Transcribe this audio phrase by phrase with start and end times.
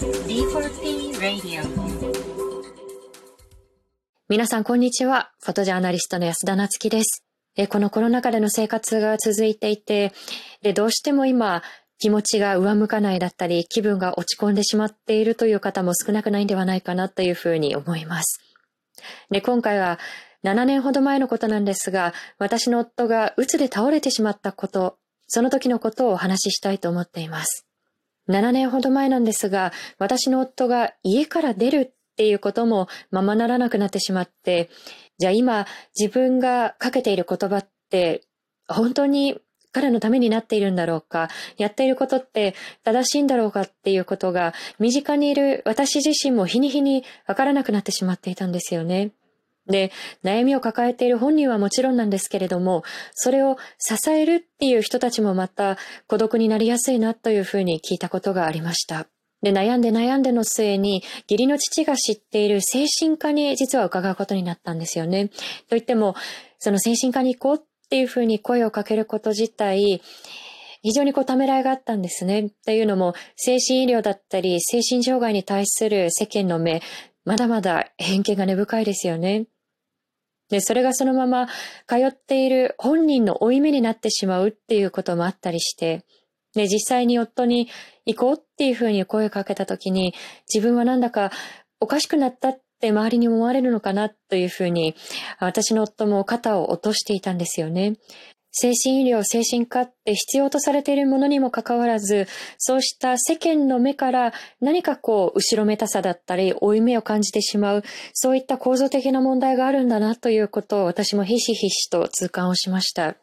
[0.00, 1.62] D4P Radio
[4.30, 5.30] 皆さん、こんにちは。
[5.42, 7.22] フォトジャーナリストの安田なつきです。
[7.54, 10.14] えこのコロナ禍での生活が続いていて、
[10.62, 11.62] で、どうしても今、
[11.98, 18.40] 気持ちが上向かないだったり、気分が落ち込んでしまっているという方も少なくないんではないかなというふうに思います。
[19.30, 19.98] で、今回は
[20.44, 24.96] 7年ほど前のことなんですが、私の夫が鬱で倒れてしまったこと、
[25.28, 27.66] その時のことをお話ししたいと思っています。
[28.30, 34.70] 7年ほど前なんですが、私の夫が家から出るっていうこともままならなくなってしまって、
[35.18, 35.66] じゃあ今
[35.98, 38.22] 自分がかけている言葉って
[38.68, 39.38] 本当に
[39.72, 49.10] 彼のためになっているんだろうか、やっていることって正しいんだろうかっていうことが身近にいる私自身も日に日にわからなくなってしまっていたんですよね。
[49.66, 49.92] で、
[50.24, 52.82] 悩みを抱えている本人はもちろんなんですけれども、
[53.14, 59.06] それを支えるっていう人たちもまた孤独になりやすいなというふうに聞いたことがありました。
[59.42, 65.28] で、悩んで悩んでの末に、義理の父が知っている精神科に実は伺うことになったんですよね。
[65.28, 65.34] と
[65.70, 66.14] 言っても、
[66.58, 70.02] その精神科に行こうっていうふうに声をかけること自体、
[70.82, 72.40] 非常にこうためらいがあったんですね。
[72.40, 76.82] っていうのも、精神医療だったり、精神障害に対する世間の目、
[77.24, 79.46] まだまだ偏見が根深いですよね。
[80.48, 81.46] で、それがそのまま
[81.86, 86.04] 通っている本人の負い目になってしまうっていうこともあったりして、
[86.54, 87.68] で、実際に夫に
[88.04, 90.14] 行こうっていうふうに声をかけたときに、
[90.52, 91.30] 自分はなんだか
[91.78, 94.96] おかしくなったって周りに思われるのかなというふうに、
[95.38, 97.94] 私の夫も肩を落としていたんですよね。
[98.52, 102.26] 精神医療、精神科って必要とされているものにもかかわらず、
[102.58, 113.16] そうした世間の目から何かこう、後ろめたさだったり、負い目を感じてしまう、そういった構造的な問題があるんだなということを私もひしひしと痛感をしました。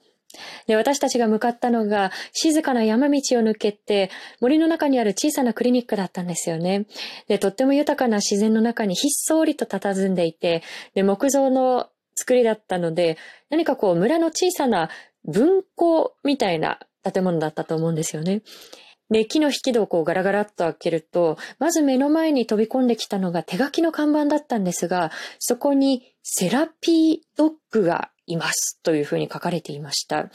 [0.68, 4.12] で、私たちが向かったのが静かな山道を抜けて
[4.42, 6.86] 森の中にある小さなクリニックだったんですよね。
[7.28, 13.18] で、とっても豊かな自然の中にひっそりと佇んでいて、で、木造の作りだったので、
[13.50, 14.90] 何かこう村の小さな
[15.28, 18.42] 分校みたいな建物だったと思うんですよね。
[19.10, 30.30] で、木の引き戸をこうガラガラっと開けると、まず目の前に飛び込んできたのが手書きの看板だったんですが、そこにセラピードッグがいますというふうに書かれていました。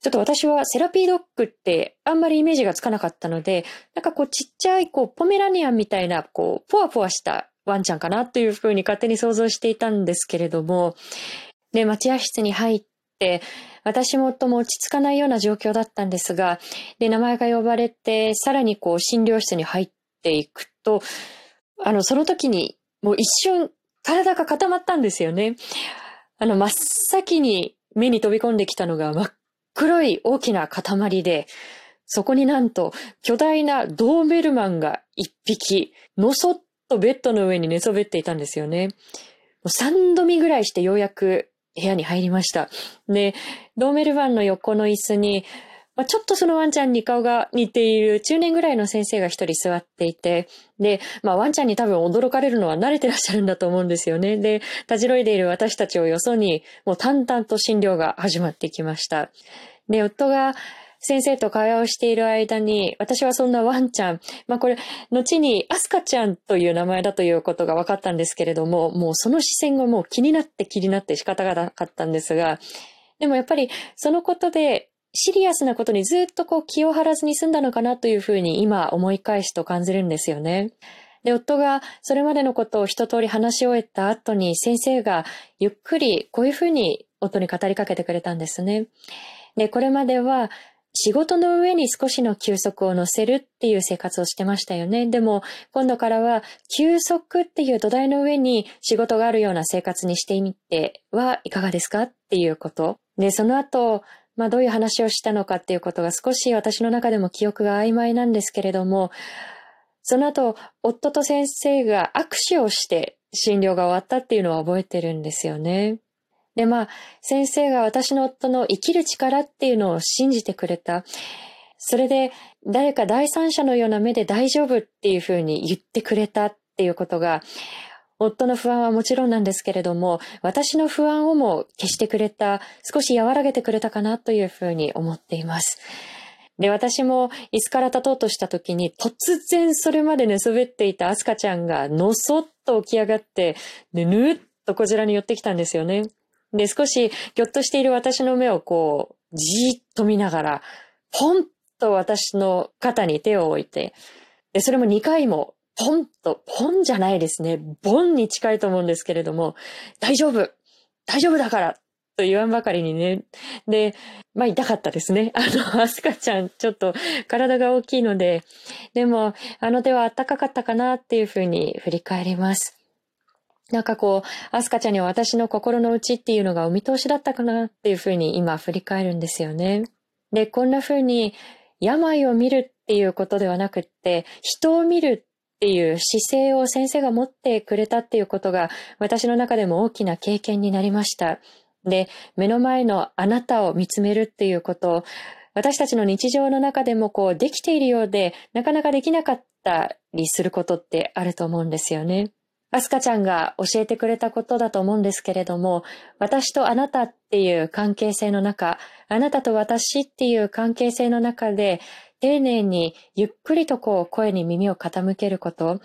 [0.00, 3.64] ちょっと私はセラピードッグってあんまりイメージがつかなかったので、
[3.94, 10.94] なんかこうちっちゃいこうポメラニアンみたいなこうポワポワしたワンちゃんかなというふうに勝手に想像していたんですけれども、
[11.72, 12.84] で、待合室に入っ
[13.18, 13.42] て、
[13.84, 16.60] 私も夫も落ち着かないような状況だったんですが、
[16.98, 19.90] で、名前が呼ばれて、さらにこう診療室に入っ
[20.22, 21.02] ていくと、
[21.84, 23.70] あの、その時にもう一瞬
[24.02, 25.56] 体が固まったんですよね。
[26.38, 29.32] あの、真っ先に目に飛び込んできたのが真っ
[29.74, 31.46] 黒い大きな塊で、
[32.06, 38.88] そこになんと巨大なドーベルマンが一匹、のそっとベッドの上に寝そべっていたんですよね。
[38.88, 38.92] も
[39.64, 42.68] う3度見ぐらいしてようやく部屋に入りました。
[43.08, 43.34] で、
[43.76, 45.44] ドーメルマンの横の椅子に、
[45.94, 54.38] まあ、ちょっとそのワンちゃんに顔が似ている中年ぐらいの先生が一人座っていて、で、まあワンちゃんに多分驚かれるのは慣れてらっしゃるんだと思うんですよね。
[54.38, 59.30] で、たじろいでいる私たちをよそに、もう淡々と診療が始まってきました。
[59.88, 60.54] で、夫が
[61.04, 64.78] 先生と会話をしている間に、私はそんなワンちゃん、まあこれ、
[65.10, 72.60] 後にアスカちゃんという名前だということが分かったんですけれども、もうその視線がもう気になって気になって仕方がなかったんですが、
[73.18, 80.70] でもやっぱりそのことでシリアスなことにずっとこう気を張らずに済んだのかなというふうに今思い返すと感じるんですよね。
[81.24, 85.24] で、夫がそれまでのことを一通り話し終えた後に先生が
[85.58, 88.86] ゆっくりこういうふうに夫に語りかけてくれたんですね。
[89.56, 90.50] で、これまでは
[90.94, 95.06] 仕事の上に少しの休息を乗せるっていう生活をしてましたよね。
[95.06, 95.42] でも
[95.72, 96.42] 今度からは
[96.76, 102.02] 休息っていう土台の上に仕事があるような生活にしてみてはいかがですか？
[102.02, 102.98] っていうこと。
[103.16, 104.02] で、その後、
[104.36, 109.10] まあどういう話をしたのかっていうことが少し私の中でも記憶が曖昧なんですけれども、
[110.02, 115.98] その後、夫と先生が握手をして診療が終わったっていうのは覚えてるんですよね。
[116.54, 116.88] で、まあ、
[117.20, 121.04] 先生が私の夫の生きる力っていうのを信じてくれた。
[121.78, 122.32] それで、
[122.66, 127.42] 誰か第三者のような目で大丈夫っていうふうに言ってくれたっていうことが、
[128.18, 132.60] 夫の不安はもちろんなんですけれども、私の不安をも消してくれた、
[132.92, 135.80] 少し和らげてくれたかなというふうに思っています。
[136.58, 139.14] で、私も椅子から立とうとした時に、突
[139.50, 143.56] 然それまで寝そべっていたアスカちゃんがのそっと起き上がって、
[143.92, 146.04] で、ぬっとこちらに寄ってきたんですよね。
[146.52, 150.62] で、少しぎょっとしている私の目をこう、じーっと見ながら、
[151.10, 151.46] ポン
[151.78, 153.94] と私の肩に手を置いて、
[154.52, 157.58] で、それも2回も、ポンと、ポンじゃないですね。
[157.82, 159.54] ボンに近いと思うんですけれども、
[160.00, 160.50] 大丈夫
[161.06, 161.74] 大丈夫だから
[162.16, 163.22] と言わんばかりにね。
[163.66, 163.94] で、
[164.34, 165.32] まあ痛かったですね。
[165.34, 166.94] あの、アスカちゃん、ちょっと
[167.26, 168.42] 体が大きいので、
[168.94, 172.81] でも、あの手は暖かかったかなっていうふうに振り返ります。
[173.72, 179.84] なんかこう、アスカちゃんには私の心の内っていうのがお見通しだったかなっていうふうに今振り返るんですよね。
[180.32, 181.34] で、こんなふうに
[181.80, 191.40] 病を見るっていうことではなくって、人を見るっていう姿勢を先生が持ってくれたっていうことが私の中でも大きな経験になりました。
[191.84, 195.04] で、目の前のあなたを見つめるっていうことを
[195.54, 202.32] 私たちの日常の中でもこうできているようでなかなかできなかったりすることってあると思うんですよね。
[202.72, 205.84] アスカちゃんが教えてくれたことだと思うんですけれども、
[206.18, 208.78] 私とあなたっていう関係性の中、
[209.08, 211.80] あなたと私っていう関係性の中で、
[212.20, 215.82] 丁寧にゆっくりとこう声に耳を傾けること、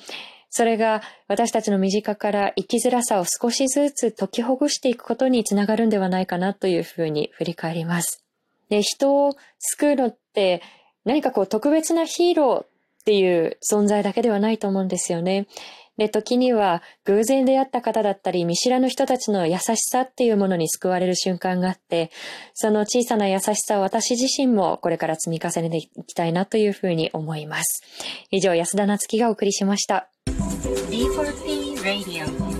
[0.49, 8.23] それが私たちの身近から生きづらさを少しずつ解きほぐしていくことにつながるんではないかなというふうに振り返ります。
[8.69, 10.61] で、人を救うのって
[11.03, 12.67] 何かこう特別なヒーローっ
[13.03, 15.47] ていう存在だけではないと思うんですよね。
[15.97, 22.11] で、時には偶然出会った方だったり、見知らぬ人たちの優しさっていうものに救われる瞬間があって、
[22.53, 27.81] その小さな優しさを私自身もこれから積み重ねていきたいなというふうに思います。
[28.31, 30.09] 以上、安田なつきがお送りしました。
[30.89, 32.56] D4P Radio